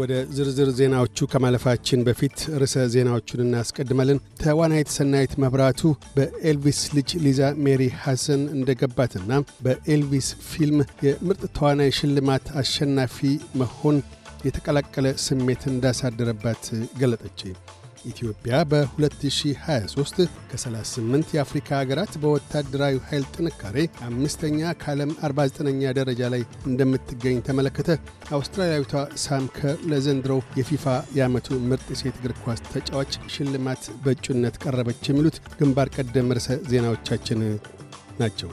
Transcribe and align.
ወደ 0.00 0.12
ዝርዝር 0.36 0.68
ዜናዎቹ 0.78 1.26
ከማለፋችን 1.32 2.04
በፊት 2.06 2.36
ርዕሰ 2.60 2.84
ዜናዎቹን 2.94 3.42
እናስቀድማለን። 3.44 4.20
ተዋናይት 4.42 4.90
ሰናይት 4.96 5.32
መብራቱ 5.44 5.80
በኤልቪስ 6.16 6.80
ልጅ 6.96 7.10
ሊዛ 7.24 7.50
ሜሪ 7.66 7.82
ሐዘን 8.04 8.42
እንደገባትና 8.56 9.30
በኤልቪስ 9.66 10.28
ፊልም 10.50 10.78
የምርጥ 11.06 11.42
ተዋናይ 11.58 11.92
ሽልማት 11.98 12.46
አሸናፊ 12.62 13.18
መሆን 13.62 13.98
የተቀላቀለ 14.46 15.06
ስሜት 15.24 15.64
እንዳሳደረባት 15.70 16.64
ገለጠች። 17.00 17.40
ኢትዮጵያ 18.04 18.58
በ2023 18.70 20.20
ከ38 20.50 21.34
የአፍሪካ 21.34 21.68
ሀገራት 21.80 22.12
በወታደራዊ 22.22 22.94
ኃይል 23.08 23.24
ጥንካሬ 23.34 23.76
አምስተኛ 24.06 24.70
ከዓለም 24.82 25.12
49ኛ 25.22 25.92
ደረጃ 25.98 26.30
ላይ 26.34 26.42
እንደምትገኝ 26.70 27.38
ተመለከተ። 27.48 27.88
አውስትራሊያዊቷ 28.36 28.94
ሳም 29.24 29.46
ከር 29.58 29.76
ለዘንድሮው 29.92 30.40
የፊፋ 30.60 30.86
የዓመቱ 31.18 31.60
ምርጥ 31.68 31.88
ሴት 32.02 32.18
እግር 32.20 32.34
ኳስ 32.42 32.62
ተጫዋች 32.72 33.20
ሽልማት 33.34 33.84
በእጩነት 34.04 34.58
ቀረበች። 34.64 35.04
የሚሉት 35.10 35.38
ግንባር 35.60 35.90
ቀደም 35.96 36.34
ርዕሰ 36.36 36.58
ዜናዎቻችን 36.72 37.42
ናቸው። 38.20 38.50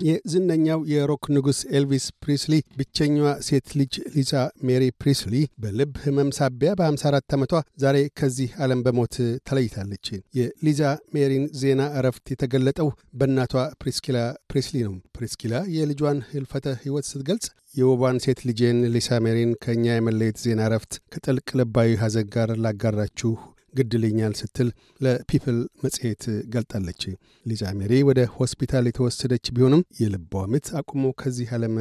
የዝነኛው 0.00 0.80
የሮክ 0.90 1.24
ንጉሥ 1.34 1.60
ኤልቪስ 1.76 2.06
ፕሪስሊ 2.22 2.54
ብቸኛዋ 2.78 3.28
ሴት 3.46 3.68
ልጅ 3.78 3.94
ሊዛ 4.14 4.32
ሜሪ 4.68 4.84
ፕሪስሊ 5.02 5.34
በልብ 5.62 5.92
ሕመም 6.04 6.30
ሳቢያ 6.38 6.70
በ54 6.78 7.36
ዓመቷ 7.36 7.52
ዛሬ 7.82 7.98
ከዚህ 8.20 8.50
ዓለም 8.64 8.82
በሞት 8.86 9.16
ተለይታለች። 9.48 10.06
የሊዛ 10.38 10.82
ሜሪን 11.16 11.44
ዜና 11.60 11.82
እረፍት 11.98 12.26
የተገለጠው 12.32 12.90
በእናቷ 13.14 13.54
ፕሪስኪላ 13.82 14.18
ፕሪስሊ 14.50 14.76
ነው። 14.86 14.94
ፕሪስኪላ 15.16 15.62
የልጇን 15.76 16.20
ህልፈተ 16.32 16.76
ሕይወት 16.82 17.08
ስትገልጽ 17.08 17.46
የውቧን 17.74 18.18
ሴት 18.24 18.40
ልጄን 18.48 18.78
ሊሳ 18.92 19.18
ሜሪን 19.24 19.52
ከእኛ 19.64 19.86
የመለየት 19.94 20.38
ዜና 20.44 20.60
እረፍት 20.68 20.92
ከጥልቅ 21.12 21.48
ልባዊ 21.60 21.90
ሐዘን 22.02 22.28
ጋር 22.34 22.50
ላጋራችሁ 22.64 23.32
ግድ 23.74 23.91
ይለኛል 23.91 24.34
ስትል 24.40 24.68
ለፒፕል 25.00 25.58
መጽሔት 25.84 26.24
ገልጣለች። 26.54 27.02
ሊዛ 27.46 27.72
ሜሪ 27.78 27.92
ወደ 28.08 28.20
ሆስፒታል 28.36 28.86
የተወሰደች 28.88 29.46
ቢሆንም 29.56 29.84
የልቧ 30.00 30.44
ምት 30.52 30.68
አቁሞ 30.80 31.04
ከዚህ 31.20 31.52
ዓለም 31.56 31.76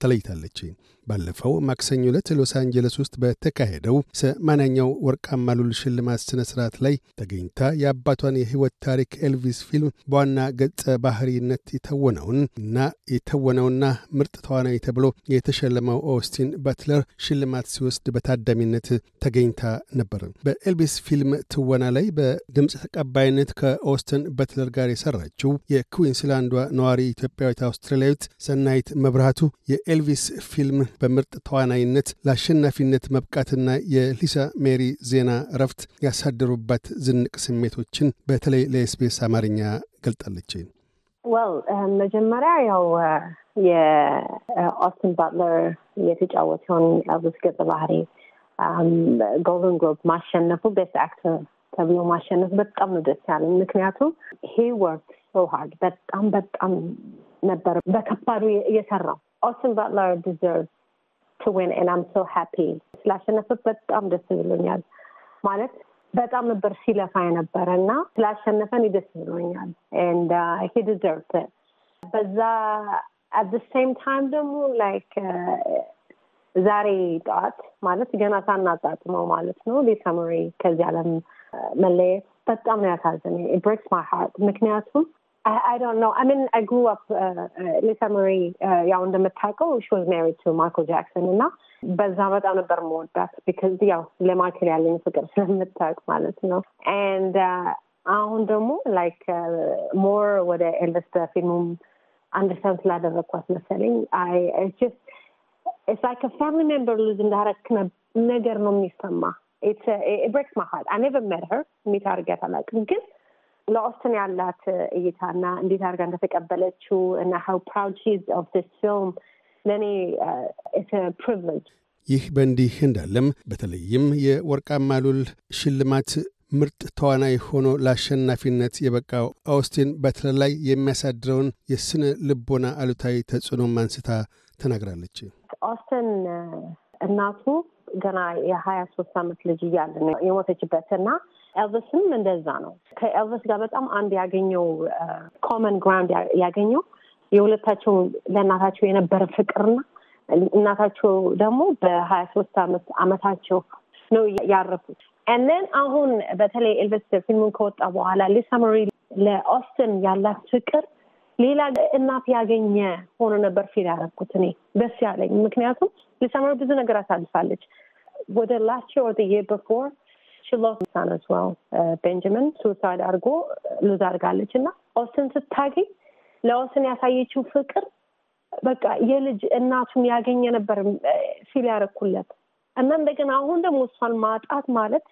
ተለይታለች። 0.00 0.58
ባለፈው 1.06 1.52
ማክሰኞ 1.68 2.02
ዕለት 2.10 2.28
ሎስ 2.38 2.52
አንጀለስ 2.58 2.94
ውስጥ 3.00 3.14
በተካሄደው 3.22 3.96
ሰማንያኛው 4.20 4.90
ወርቃማ 5.06 5.54
ሉል 5.58 5.72
ሽልማት 5.78 6.20
ሥነ 6.26 6.40
ሥርዓት 6.50 6.76
ላይ 6.84 6.94
ተገኝታ 7.20 7.70
የአባቷን 7.80 8.38
የሕይወት 8.40 8.74
ታሪክ 8.86 9.10
ኤልቪስ 9.28 9.58
ፊልም 9.68 9.90
በዋና 10.10 10.38
ገጸ 10.60 10.94
ባህሪነት 11.04 11.64
የተወነውን 11.76 12.38
እና 12.62 12.76
የተወነውና 13.14 13.84
ምርጥ 14.18 14.34
ተዋናይ 14.46 14.78
ተብሎ 14.86 15.04
የተሸለመው 15.34 15.98
ኦስቲን 16.14 16.50
ባትለር 16.64 17.02
ሽልማት 17.26 17.68
ሲወስድ 17.74 18.06
በታዳሚነት 18.16 18.88
ተገኝታ 19.24 19.64
ነበር። 20.00 20.22
በኤልቪስ 20.46 20.94
ፊልም 21.06 21.29
ትወና 21.52 21.84
ላይ 21.96 22.06
በድምፅ 22.16 22.74
ተቀባይነት 22.84 23.50
ከኦስተን 23.60 24.22
በትለር 24.36 24.68
ጋር 24.76 24.88
የሰራችው 24.90 25.52
የኩዊንስላንዷ 25.74 26.64
ነዋሪ 26.78 27.00
ኢትዮጵያዊት 27.10 27.60
አውስትራሊያዊት 27.68 28.24
ሰናይት 28.46 28.90
መብራቱ 29.04 29.40
የኤልቪስ 29.72 30.24
ፊልም 30.50 30.80
በምርጥ 31.02 31.32
ተዋናይነት 31.48 32.10
ለአሸናፊነት 32.26 33.06
መብቃትና 33.16 33.66
የሊሳ 33.94 34.36
ሜሪ 34.66 34.82
ዜና 35.10 35.30
እረፍት 35.54 35.80
ያሳደሩባት 36.06 36.86
ዝንቅ 37.06 37.34
ስሜቶችን 37.44 38.14
በተለይ 38.30 38.64
ለኤስቢኤስ 38.74 39.18
አማርኛ 39.26 39.60
ገልጣለች። 40.06 40.52
Well 41.24 41.52
መጀመሪያ 42.00 42.52
ያው 42.68 42.84
የኦስትን 43.68 45.12
ባትለር 45.18 45.54
የተጫወተውን 46.08 46.84
ኤልቪስ 47.08 47.36
ገጸ 47.44 47.58
ባህሪ 47.70 47.92
Golden 49.46 49.76
Globe 49.80 49.98
ማሸነፉ 50.10 50.62
best 50.76 50.96
actor 51.04 51.36
ተብሎ 51.74 51.98
ማሸነፉ 52.10 52.50
በጣም 52.60 52.88
ነው 52.94 53.02
ደስ 53.08 53.22
ያለኝ። 53.30 53.52
ምክንያቱም 53.62 54.10
he 54.52 54.54
work 54.82 55.04
so 55.32 55.44
hard 55.52 55.72
በጣም 55.84 56.24
በጣም 56.36 56.72
ነበር 57.42 57.76
በከባዱ 57.94 58.42
የሰራው። 58.76 59.18
ኦስትን 59.42 59.74
ባትለር 59.76 60.10
deserve 60.24 60.66
to 61.40 61.52
win 61.56 61.70
and 61.76 61.90
I'm 61.92 62.02
so 62.12 62.24
happy 62.32 62.56
ስላሸነፈት 63.02 63.60
በጣም 63.68 64.04
ደስ 64.12 64.26
ብሎኛል። 64.40 64.82
ማለት 65.44 65.74
በጣም 66.14 66.44
ነበር 66.52 66.72
ሲለፋ 66.80 67.14
የነበረ 67.24 67.68
እና 67.80 67.90
ስላሸነፈን 68.14 68.84
ደስ 68.96 69.08
ብሎኛል። 69.20 69.70
and 70.02 70.32
he 70.64 70.82
deserve 70.88 71.32
በዛ 72.02 72.38
at 73.32 73.52
same 73.72 73.90
time 74.00 74.24
ደግሞ 74.32 74.54
like 74.80 75.12
ዛሬ 76.54 76.88
ጠዋት 77.26 77.58
ማለት 77.84 78.10
ገና 78.22 78.34
ሳናጣጥመው 78.46 79.24
ማለት 79.34 79.58
ነው 79.68 79.76
ሊሳ 79.88 80.12
ሜሪ 80.18 80.34
ከዚህ 80.62 80.84
ዓለም 80.90 81.10
መለየት 81.84 82.26
በጣም 82.48 82.78
ነው 82.84 82.90
ያሳዘነኝ። 82.90 83.46
breaks 83.64 83.88
my 83.94 84.04
heart 84.10 84.36
ምክንያቱም 84.48 85.06
I 85.44 86.62
grew 86.62 86.86
up, 86.86 87.02
uh, 87.10 87.16
uh, 87.16 87.76
Lisa 87.82 88.08
Marie, 88.08 88.46
uh, 88.60 88.82
ያው 88.90 89.00
እንደምታውቀው 89.06 89.70
she 89.80 89.90
was 89.94 90.06
married 90.08 90.38
to 90.44 90.52
Michael 90.52 90.84
Jackson 90.84 91.24
እና 91.34 91.42
በዛ 91.98 92.18
በጣም 92.34 92.54
ነበር 92.60 92.78
ምወዳት 92.88 93.32
because 93.46 93.76
ያው 93.92 94.02
ለማይክል 94.28 94.68
ያለኝ 94.72 94.96
ፍቅር 95.04 95.24
ስለምታውቅ 95.34 96.00
ማለት 96.12 96.38
ነው። 96.52 96.60
and 97.04 97.36
አሁን 98.06 98.42
ደግሞ 98.44 98.70
like 98.98 99.22
more 100.04 100.28
ወደ 100.50 100.64
ኤልቨስ 100.84 101.08
በፊልሙም 101.16 101.66
understand 102.32 102.78
ስላደረግኳት 102.84 103.46
መሰለኝ 103.56 103.94
I 104.22 104.36
just 104.80 105.00
it's 105.90 106.02
like 106.06 106.22
family 106.38 106.66
member 106.70 106.98
lose 107.00 107.20
እንዳረክ 107.24 107.64
ነገር 108.30 108.58
ነው 108.64 108.72
የሚሰማ 108.76 109.22
breaks 110.26 110.54
heart 110.70 110.86
I 110.92 110.98
never 111.02 111.24
met 111.30 111.44
her 111.50 111.62
meet 111.92 112.04
አድርጊያት 112.12 112.42
አላውቅም 112.46 112.84
ግን 112.90 113.02
ለኦስትን 113.68 114.14
ያላት 114.18 114.62
እይታና 114.98 115.44
እንዴት 115.62 115.82
አድርጋ 115.88 116.02
እንደተቀበለችው 116.08 117.00
እና 117.22 117.42
how 117.46 117.58
proud 117.68 117.96
she's 118.04 118.22
of 118.38 118.46
this 118.54 118.68
film 118.80 119.10
ለእኔ 119.64 119.84
privilege። 121.22 121.66
ይህ 122.08 122.22
በእንዲህ 122.36 122.74
እንዳለም 122.88 123.26
በተለይም 123.50 124.06
የወርቃማ 124.24 124.98
ሉል 125.04 125.20
ሽልማት 125.58 126.12
ምርጥ 126.52 126.80
ተዋናይ 126.98 127.36
ሆኖ 127.46 127.66
ለአሸናፊነት 127.84 128.76
የበቃው 128.84 129.26
ኦስቲን 129.56 129.90
በትለር 130.02 130.36
ላይ 130.42 130.54
የሚያሳድረውን 130.70 131.50
የስነ 131.72 132.02
ልቦና 132.30 132.66
አሉታዊ 132.82 133.18
ተጽዕኖም 133.32 133.76
አንስታ 133.82 134.08
ተናግራለች። 134.60 135.18
ኦስትን 135.62 136.08
እናቱ 137.02 137.44
ገና 138.02 138.18
የሀያ 138.48 138.80
ሶስት 138.94 139.14
ዓመት 139.20 139.40
ልጅ 139.48 139.60
እያለ 139.68 139.94
ነው 140.06 140.16
የሞተችበት 140.26 140.88
እና 140.98 141.08
ኤልቨስም 141.54 142.04
እንደዛ 142.18 142.48
ነው። 142.64 142.72
ከኤልቨስ 142.98 143.42
ጋር 143.50 143.58
በጣም 143.64 143.84
አንድ 143.98 144.10
ያገኘው 144.18 144.66
common 145.46 145.76
ground 145.84 146.10
ያገኘው 146.42 146.82
የሁለታቸው 147.32 147.94
ለእናታቸው 148.34 148.84
የነበረ 148.86 149.22
ፍቅርና 149.34 149.78
እናታቸው 150.54 151.12
ደግሞ 151.36 151.60
በሀያ 151.82 152.24
ሶስት 152.34 152.56
አመት 152.64 152.86
አመታቸው 153.02 153.60
ነው 154.10 154.24
ያረፉት። 154.52 155.00
እና 155.40 155.64
አሁን 155.80 156.10
በተለይ 156.38 156.72
ኤልቨስ 156.82 157.04
ፊልሙን 157.26 157.52
ከወጣ 157.56 157.80
በኋላ 157.96 158.22
ሊሳ 158.32 158.58
ሜሪ 158.62 158.78
ለኦስትን 159.20 159.92
ያላት 160.06 160.40
ፍቅር 160.52 160.84
ሌላ 161.40 161.60
እናት 161.94 162.26
ያገኘ 162.32 162.76
ሆኖ 163.20 163.34
ነበር 163.44 163.64
feel 163.72 163.86
ያደረኩት 163.90 164.32
እኔ 164.38 164.46
ደስ 164.80 164.96
ያለኝ። 165.06 165.32
ምክንያቱም 165.44 165.90
ሜሪ 166.20 166.52
ብዙ 166.60 166.70
ነገር 166.80 166.96
አሳልፋለች። 167.00 167.62
ወደ 168.38 168.52
last 168.68 168.92
ወር 168.98 169.20
year 169.32 169.46
before 169.50 169.88
lost 170.58 170.78
son 170.92 171.08
as 171.14 171.24
well 171.30 171.50
ቤንጃሚን 172.04 172.46
suicide 172.60 173.00
አድርጎ 173.08 173.26
lose 173.86 174.00
አድርጋለች 174.08 174.52
እና 174.58 174.68
ኦስትን 174.96 175.26
ስታገኝ 175.34 175.86
ለኦስትን 176.44 176.84
ያሳየችው 176.88 177.42
ፍቅር 177.52 177.84
በቃ 178.62 178.84
የልጅ 179.10 179.40
እናቱን 179.58 180.04
ያገኘ 180.10 180.42
ነበር 180.56 180.78
feel 181.50 181.66
ያደረኩለት 181.70 182.30
እና 182.76 182.90
እንደገና 183.00 183.30
አሁን 183.40 183.58
ደግሞ 183.66 183.80
እሷን 183.88 184.14
ማጣት 184.24 184.66
ማለት 184.78 185.06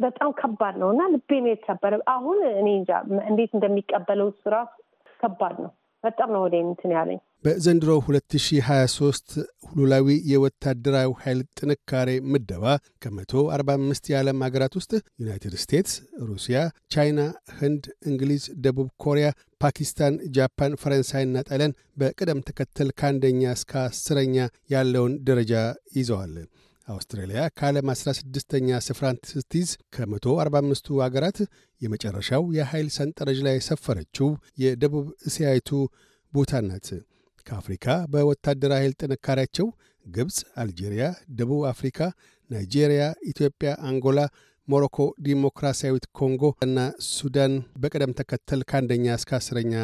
በጣም 0.00 0.30
ከባድ 0.32 0.74
ነው 0.82 0.88
እና 0.94 1.02
ልቤን 1.14 1.46
የተሰበረ 1.50 1.94
አሁን 2.12 2.38
እኔ 2.54 2.68
እንጃ 2.78 2.90
እንዴት 3.30 3.52
እንደሚቀበለው 3.58 4.28
እሱ 4.32 4.42
ራሱ 4.56 4.72
ከባድ 5.20 5.56
ነው። 5.64 5.72
በጣም 6.04 6.28
ነው 6.34 6.40
ወደ 6.44 6.54
እንትን 6.64 6.90
ያለኝ። 6.94 7.18
በዘንድሮ 7.44 7.90
2023 8.06 9.34
ሉላዊ 9.76 10.06
የወታደራዊ 10.30 11.10
ኃይል 11.22 11.40
ጥንካሬ 11.58 12.10
ምደባ 12.32 12.64
ከ145 13.04 14.10
የዓለም 14.12 14.42
ሀገራት 14.46 14.74
ውስጥ 14.80 14.92
ዩናይትድ 15.20 15.54
ስቴትስ፣ 15.62 15.94
ሩሲያ፣ 16.30 16.58
ቻይና፣ 16.90 17.20
ህንድ፣ 17.60 17.82
እንግሊዝ፣ 18.10 18.44
ደቡብ 18.64 18.88
ኮሪያ፣ 19.04 19.28
ፓኪስታን፣ 19.60 20.16
ጃፓን፣ 20.36 20.74
ፈረንሳይና 20.82 21.44
ጣሊያን 21.48 21.76
በቅደም 21.96 22.44
ተከተል 22.48 22.90
ከአንደኛ 22.98 23.42
እስከ 23.52 23.72
አስረኛ 23.84 24.36
ያለውን 24.74 25.14
ደረጃ 25.28 25.52
ይዘዋል። 25.96 26.34
አውስትራሊያ 26.88 27.42
ከዓለም 27.58 27.88
16ኛ 27.92 28.78
ስፍራን 28.86 29.18
ስትይዝ 29.30 29.70
ከ145ቱ 29.94 30.96
አገራት 31.06 31.38
የመጨረሻው 31.80 32.42
የኃይል 32.56 32.88
ሰንጠረዥ 32.96 33.38
ላይ 33.46 33.54
የሰፈረችው 33.58 34.28
የደቡብ 34.62 35.06
እስያዊቱ 35.28 35.70
ቡታን 36.32 36.66
ናት። 36.70 36.88
ከአፍሪካ 37.46 37.86
በወታደራዊ 38.12 38.82
ኃይል 38.82 38.94
ጥንካሬያቸው 39.00 39.66
ግብፅ፣ 40.06 40.38
አልጄሪያ፣ 40.62 41.04
ደቡብ 41.38 41.62
አፍሪካ፣ 41.72 41.98
ናይጄሪያ፣ 42.50 43.02
ኢትዮጵያ፣ 43.30 43.70
አንጎላ፣ 43.90 44.18
ሞሮኮ፣ 44.68 44.96
ዲሞክራሲያዊት 45.26 46.06
ኮንጎ 46.18 46.44
እና 46.66 46.78
ሱዳን 47.08 47.52
በቅደም 47.82 48.14
ተከተል 48.20 48.60
ከአንደኛ 48.70 49.06
እስከ 49.18 49.30
አስረኛ 49.38 49.74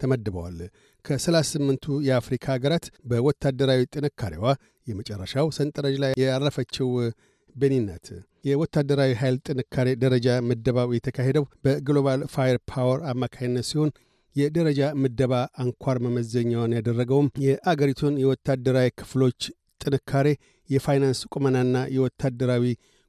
ተመድበዋል። 0.00 0.58
ከ38ቱ 1.04 1.96
የአፍሪካ 2.06 2.44
ሀገራት 2.54 2.86
በወታደራዊ 3.10 3.82
ጥንካሬዋ 3.94 4.46
የመጨረሻው 4.86 5.48
ሰንጠረዥ 5.56 5.96
ላይ 6.04 6.12
ያረፈችው 6.22 6.88
ቤኒን 7.56 7.84
ናት። 7.88 8.06
የወታደራዊ 8.44 9.10
ኃይል 9.20 9.36
ጥንካሬ 9.46 9.88
ደረጃ 10.02 10.28
ምደባው 10.48 10.88
የተካሄደው 10.96 11.44
በግሎባል 11.64 12.22
ፋየር 12.34 12.58
ፓወር 12.70 13.00
አማካኝነት 13.12 13.66
ሲሆን 13.70 13.90
የደረጃ 14.36 14.80
ምደባ 15.02 15.32
አንኳር 15.62 15.96
መመዘኛውን 16.04 16.74
ያደረገውም 16.76 17.30
የአገሪቱን 17.44 18.14
የወታደራዊ 18.22 18.88
ክፍሎች 19.00 19.40
ጥንካሬ፣ 19.80 20.28
የፋይናንስ 20.70 21.20
ቁመናና 21.34 21.76
የወታደራዊ 21.96 22.64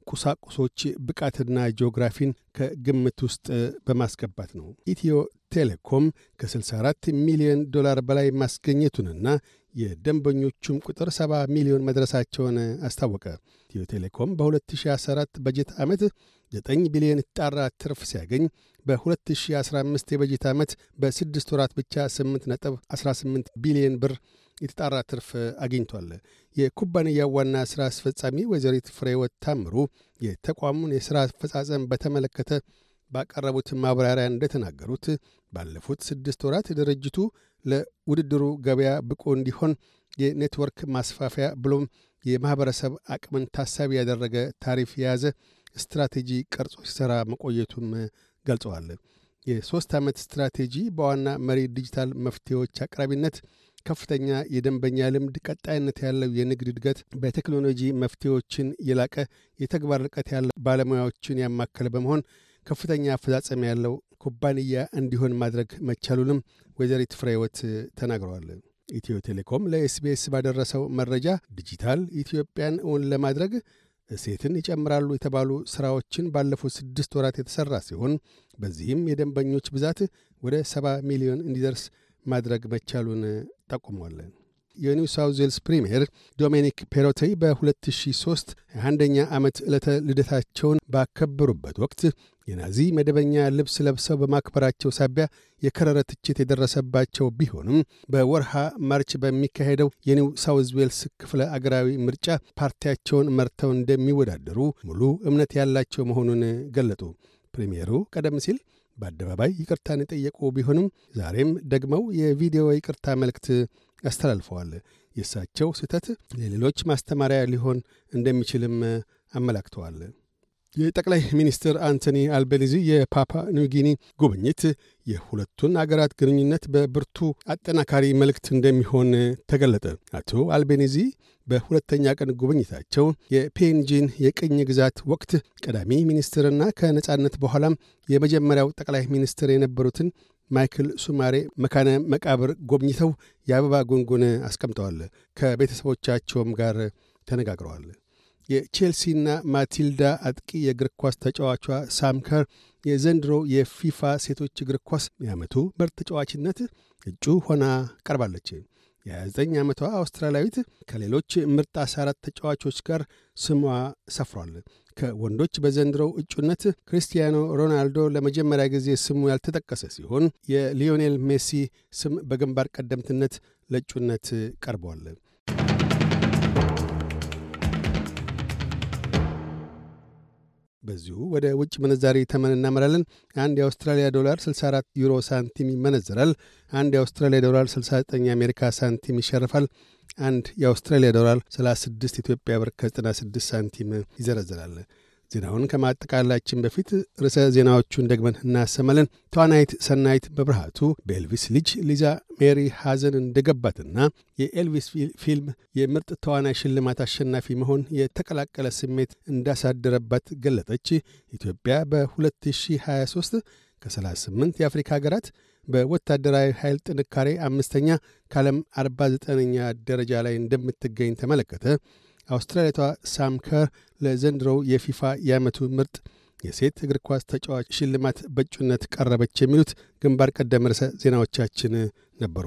ቁሳቁሶች 0.06 0.78
ብቃትና 1.06 1.58
ጂኦግራፊን 1.78 2.30
ከግምት 2.56 3.18
ውስጥ 3.26 3.46
በማስገባት 3.86 4.50
ነው። 4.58 4.66
ኢትዮ 4.92 5.14
ቴሌኮም 5.54 6.04
ከ64 6.40 7.10
ሚሊዮን 7.26 7.60
ዶላር 7.74 7.98
በላይ 8.08 8.28
ማስገኘቱንና 8.40 9.26
የደንበኞቹም 9.74 10.76
ቁጥር 10.86 11.08
70 11.14 11.42
ሚሊዮን 11.56 11.84
መድረሳቸውን 11.88 12.56
አስታወቀ። 12.88 13.24
ኢትዮ 13.70 13.82
ቴሌኮም 13.92 14.30
በ2014 14.38 15.42
በጀት 15.46 15.70
ዓመት 15.84 16.02
9 16.52 16.88
ቢሊዮን 16.94 17.20
የተጣራ 17.22 17.60
ትርፍ 17.82 18.00
ሲያገኝ 18.10 18.44
በ2015 18.86 20.12
የበጀት 20.14 20.44
ዓመት 20.50 20.70
በስድስት 20.98 21.48
ወራት 21.54 21.72
ብቻ 21.78 22.06
8 22.14 22.50
ነጥብ 22.52 22.74
18 22.96 23.50
ቢሊዮን 23.64 23.96
ብር 24.02 24.14
የተጣራ 24.58 24.96
ትርፍ 25.10 25.28
አግኝቷል። 25.64 26.08
የኩባንያው 26.56 27.30
ዋና 27.36 27.56
ሥራ 27.70 27.80
አስፈጻሚ 27.90 28.44
ወይዘሪት 28.52 28.86
ፍሬወት 28.96 29.32
ታምሩ 29.44 29.74
የተቋሙን 30.20 30.94
የሥራ 30.96 31.16
አፈጻጸም 31.26 31.82
በተመለከተ 31.90 32.50
ባቀረቡት 33.10 33.68
ማብራሪያ 33.82 34.26
እንደተናገሩት 34.30 35.06
ባለፉት 35.52 36.00
ስድስት 36.08 36.40
ወራት 36.46 36.68
ድርጅቱ 36.78 37.18
ለውድድሩ 37.64 38.44
ገበያ 38.66 38.92
ብቁ 39.10 39.22
እንዲሆን 39.36 39.72
የኔትወርክ 40.18 40.78
ማስፋፊያ 40.94 41.46
ብሎም 41.62 41.84
የማኅበረሰብ 42.24 42.92
አቅምን 43.14 43.44
ታሳቢ 43.56 43.90
ያደረገ 43.98 44.36
ታሪፍ 44.64 44.90
የያዘ 45.00 45.24
ስትራቴጂ 45.82 46.30
ቀርጾ 46.54 46.74
ሲሠራ 46.88 47.12
መቆየቱም 47.32 47.88
ገልጸዋል። 48.46 48.88
የሦስት 49.46 49.90
ዓመት 49.98 50.16
ስትራቴጂ 50.22 50.74
በዋና 50.96 51.28
መሪ 51.48 51.60
ዲጂታል 51.76 52.10
መፍትሄዎች 52.26 52.80
አቅራቢነት 52.86 53.36
ከፍተኛ 53.86 54.26
የደንበኛ 54.54 55.08
ልምድ፣ 55.14 55.36
ቀጣይነት 55.46 55.98
ያለው 56.06 56.30
የንግድ 56.38 56.68
እድገት፣ 56.72 56.98
በቴክኖሎጂ 57.22 57.80
መፍትሄዎችን 58.02 58.68
የላቀ 58.88 59.14
የተግባር 59.60 60.02
ርቀት 60.06 60.30
ያለው 60.34 60.52
ባለሙያዎችን 60.66 61.40
ያማከለ 61.44 61.88
በመሆን 61.94 62.22
ከፍተኛ 62.66 63.04
አፈጻጸም 63.16 63.66
ያለው 63.68 63.92
ኩባንያ 64.24 64.84
እንዲሆን 65.00 65.34
ማድረግ 65.40 65.68
መቻሉንም 65.88 66.38
ወይዘሪት 66.78 67.12
ፍሬወት 67.18 67.58
ተናግረዋል። 67.98 68.46
ኢትዮ 68.90 69.16
ቴሌኮም 69.26 69.62
ለኤስቢኤስ 69.72 70.22
ባደረሰው 70.32 70.82
መረጃ 70.98 71.26
ዲጂታል 71.58 72.00
ኢትዮጵያን 72.22 72.74
እውን 72.84 73.04
ለማድረግ 73.12 73.52
እሴትን 74.10 74.56
ይጨምራሉ 74.58 75.08
የተባሉ 75.14 75.50
ሥራዎችን 75.72 76.26
ባለፉት 76.34 76.72
ስድስት 76.76 77.12
ወራት 77.18 77.36
የተሠራ 77.40 77.78
ሲሆን 77.86 78.12
በዚህም 78.58 79.00
የደንበኞች 79.10 79.68
ብዛት 79.74 80.00
ወደ 80.42 80.56
ሰባ 80.72 80.86
ሚሊዮን 81.08 81.40
እንዲደርስ 81.46 81.82
ማድረግ 82.26 82.62
መቻሉን 82.72 83.22
ጠቁሟል። 83.70 84.16
የኒው 84.76 85.06
ሳውዝ 85.12 85.36
ዌልስ 85.42 85.56
ፕሪምየር 85.66 86.02
ዶሚኒክ 86.38 86.78
ፔሮቴይ 86.92 87.30
በ2003 87.42 88.50
የአንደኛ 88.74 89.16
ዓመት 89.36 89.56
ዕለተ 89.66 89.86
ልደታቸውን 90.08 90.80
ባከበሩበት 90.94 91.76
ወቅት 91.84 92.00
የናዚ 92.48 92.78
መደበኛ 92.96 93.46
ልብስ 93.54 93.76
ለብሰው 93.86 94.18
በማክበራቸው 94.20 94.90
ሳቢያ 94.98 95.24
የከረረ 95.62 95.98
ትችት 96.10 96.40
የደረሰባቸው 96.42 97.26
ቢሆንም 97.38 97.78
በወርሃ 98.12 98.52
ማርች 98.90 99.12
በሚካሄደው 99.22 99.90
የኒው 100.08 100.28
ሳውዝ 100.44 100.70
ዌልስ 100.78 101.00
ክፍለ 101.22 101.42
አገራዊ 101.56 101.96
ምርጫ 102.06 102.28
ፓርቲያቸውን 102.60 103.32
መርተው 103.38 103.72
እንደሚወዳደሩ 103.76 104.58
ሙሉ 104.88 105.00
እምነት 105.30 105.52
ያላቸው 105.60 106.04
መሆኑን 106.10 106.42
ገለጡ። 106.76 107.02
ፕሪምየሩ 107.54 107.90
ቀደም 108.14 108.38
ሲል 108.44 108.58
በአደባባይ 108.98 109.50
ይቅርታን 109.60 110.02
የጠየቁ 110.02 110.50
ቢሆንም 110.56 110.86
ዛሬም 111.14 111.50
ደግመው 111.72 112.04
የቪዲዮ 112.20 112.64
ይቅርታ 112.76 113.16
መልእክት 113.22 113.48
አስተላልፈዋል። 114.04 114.70
የእሳቸው 115.16 115.68
ስህተት 115.78 116.06
ለሌሎች 116.38 116.78
ማስተማሪያ 116.90 117.40
ሊሆን 117.52 117.78
እንደሚችልም 118.12 118.76
አመላክተዋል። 119.34 119.98
የጠቅላይ 120.76 121.20
ሚኒስትር 121.38 121.74
አንቶኒ 121.86 122.18
አልቤኒዚ 122.36 122.74
የፓፓ 122.88 123.32
ኒውጊኒ 123.56 123.88
ጉብኝት 124.20 124.62
የሁለቱን 125.06 125.72
አገራት 125.82 126.12
ግንኙነት 126.20 126.64
በብርቱ 126.74 127.18
አጠናካሪ 127.52 128.04
መልእክት 128.20 128.46
እንደሚሆን 128.54 129.10
ተገለጠ። 129.50 129.84
አቶ 130.18 130.44
አልቤኒዚ 130.56 130.96
በሁለተኛ 131.46 132.14
ቀን 132.18 132.30
ጉብኝታቸው 132.40 133.04
የፔንጂን 133.34 134.06
የቅኝ 134.24 134.56
ግዛት 134.70 134.98
ወቅት 135.12 135.32
ቀዳሚ 135.64 135.90
ሚኒስትርና 136.08 136.62
ከነጻነት 136.78 137.36
በኋላም 137.42 137.78
የመጀመሪያው 138.08 138.72
ጠቅላይ 138.80 139.04
ሚኒስትር 139.14 139.50
የነበሩትን 139.52 140.08
ማይክል 140.50 140.88
ሱማሬ 141.04 141.36
መካነ 141.62 141.90
መቃብር 142.12 142.50
ጎብኝተው 142.70 143.10
የአበባ 143.46 143.84
ጉንጉን 143.90 144.24
አስቀምጠዋል። 144.48 144.98
ከቤተሰቦቻቸውም 145.36 146.50
ጋር 146.60 146.76
ተነጋግረዋል። 147.28 147.86
የቼልሲና 148.48 149.26
ማቲልዳ 149.52 150.00
አጥቂ 150.28 150.50
የእግር 150.64 150.88
ኳስ 151.00 151.16
ተጫዋቿ 151.24 151.64
ሳምከር 151.96 152.44
የዘንድሮ 152.84 153.34
የፊፋ 153.52 154.10
ሴቶች 154.24 154.62
እግር 154.64 154.78
ኳስ 154.88 155.04
የዓመቱ 155.24 155.54
ምርጥ 155.78 155.94
ተጫዋችነት 156.00 156.58
እጩ 157.06 157.34
ሆና 157.46 157.64
ቀርባለች። 158.06 158.48
የ29 159.06 159.58
ዓመቷ 159.60 159.80
አውስትራሊያዊት 159.98 160.56
ከሌሎች 160.88 161.32
ምርጥ 161.52 161.74
14 161.82 162.18
ተጫዋቾች 162.26 162.78
ጋር 162.88 163.02
ስሟ 163.36 163.60
ሰፍሯል። 164.16 164.52
ከወንዶች 164.96 165.54
በዘንድሮው 165.62 166.10
እጩነት 166.20 166.62
ክሪስቲያኖ 166.88 167.36
ሮናልዶ 167.58 168.06
ለመጀመሪያ 168.14 168.66
ጊዜ 168.74 168.88
ስሙ 169.02 169.28
ያልተጠቀሰ 169.32 169.82
ሲሆን 169.96 170.24
የሊዮኔል 170.52 171.16
ሜሲ 171.28 171.50
ስም 172.00 172.14
በግንባር 172.30 172.68
ቀደምትነት 172.76 173.36
ለእጩነት 173.70 174.26
ቀርቧል። 174.64 175.04
በዚሁ 180.86 181.18
ወደ 181.32 181.46
ውጭ 181.58 181.74
ምንዛሪ 181.82 182.18
ተመን 182.32 182.54
እናመራለን። 182.56 183.04
አንድ 183.36 183.56
የአውስትራሊያ 183.60 184.06
ዶላር 184.16 184.38
64 184.44 184.88
ዩሮ 185.02 185.14
ሳንቲም 185.28 185.70
ይመነዘራል። 185.74 186.32
አንድ 186.72 186.92
የአውስትራሊያ 186.96 187.40
ዶላር 187.46 187.66
69 187.72 188.28
የአሜሪካ 188.28 188.70
ሳንቲም 188.78 189.20
ይሸርፋል። 189.22 189.66
አንድ 190.20 190.46
የአውስትራሊያ 190.62 191.10
ዶላር 191.16 191.38
36 191.54 192.20
ኢትዮጵያ 192.22 192.54
ብር 192.58 192.70
ከ96 192.80 193.48
ሳንቲም 193.48 193.90
ይዘረዝራል። 194.18 194.76
ዜናውን 195.30 195.64
ከማጠቃላችን 195.70 196.62
በፊት 196.64 196.88
ርዕሰ 197.22 197.44
ዜናዎቹን 197.54 198.08
ደግመን 198.10 198.36
እናሰማለን። 198.42 199.06
ተዋናይት 199.32 199.72
ሰናይት 199.86 200.26
በብርሃቱ 200.36 200.78
በኤልቪስ 201.06 201.44
ልጅ 201.56 201.68
ሊዛ 201.88 202.04
ሜሪ 202.40 202.60
ሐዘን 202.80 203.16
እንደገባትና 203.20 203.96
የኤልቪስ 204.38 204.86
ፊልም 205.22 205.48
የምርጥ 205.80 206.10
ተዋናይ 206.26 206.56
ሽልማት 206.60 207.00
አሸናፊ 207.06 207.56
መሆን 207.62 207.82
የተቀላቀለ 207.98 208.70
ስሜት 208.78 209.12
እንዳሳደረባት 209.32 210.26
ገለጠች። 210.44 210.88
ኢትዮጵያ 211.32 211.76
በ2023 211.92 213.38
ከ38 213.82 214.60
የአፍሪካ 214.60 214.90
ሀገራት 214.96 215.26
በወታደራዊ 215.68 216.48
ኃይል 216.58 216.76
ጥንካሬ 216.86 217.28
አምስተኛ 217.46 217.88
ከዓለም 218.30 218.58
49ኛ 218.80 219.56
ደረጃ 219.88 220.22
ላይ 220.26 220.34
እንደምትገኝ 220.40 221.12
ተመለከተ። 221.20 221.64
አውስትራሊያቷ 222.28 222.80
ሳም 223.06 223.34
ከር 223.46 223.66
ለዘንድሮው 224.00 224.58
የፊፋ 224.70 225.00
የዓመቱ 225.28 225.68
ምርጥ 225.78 225.96
የሴት 226.40 226.78
እግር 226.84 226.98
ኳስ 227.06 227.22
ተጫዋች 227.30 227.68
ሽልማት 227.76 228.18
በእጩነት 228.34 228.82
ቀረበች። 228.94 229.36
የሚሉት 229.42 229.70
ግንባር 230.02 230.30
ቀደም 230.36 230.68
ርዕሰ 230.70 230.84
ዜናዎቻችን 231.02 231.74
ነበሩ። 232.20 232.46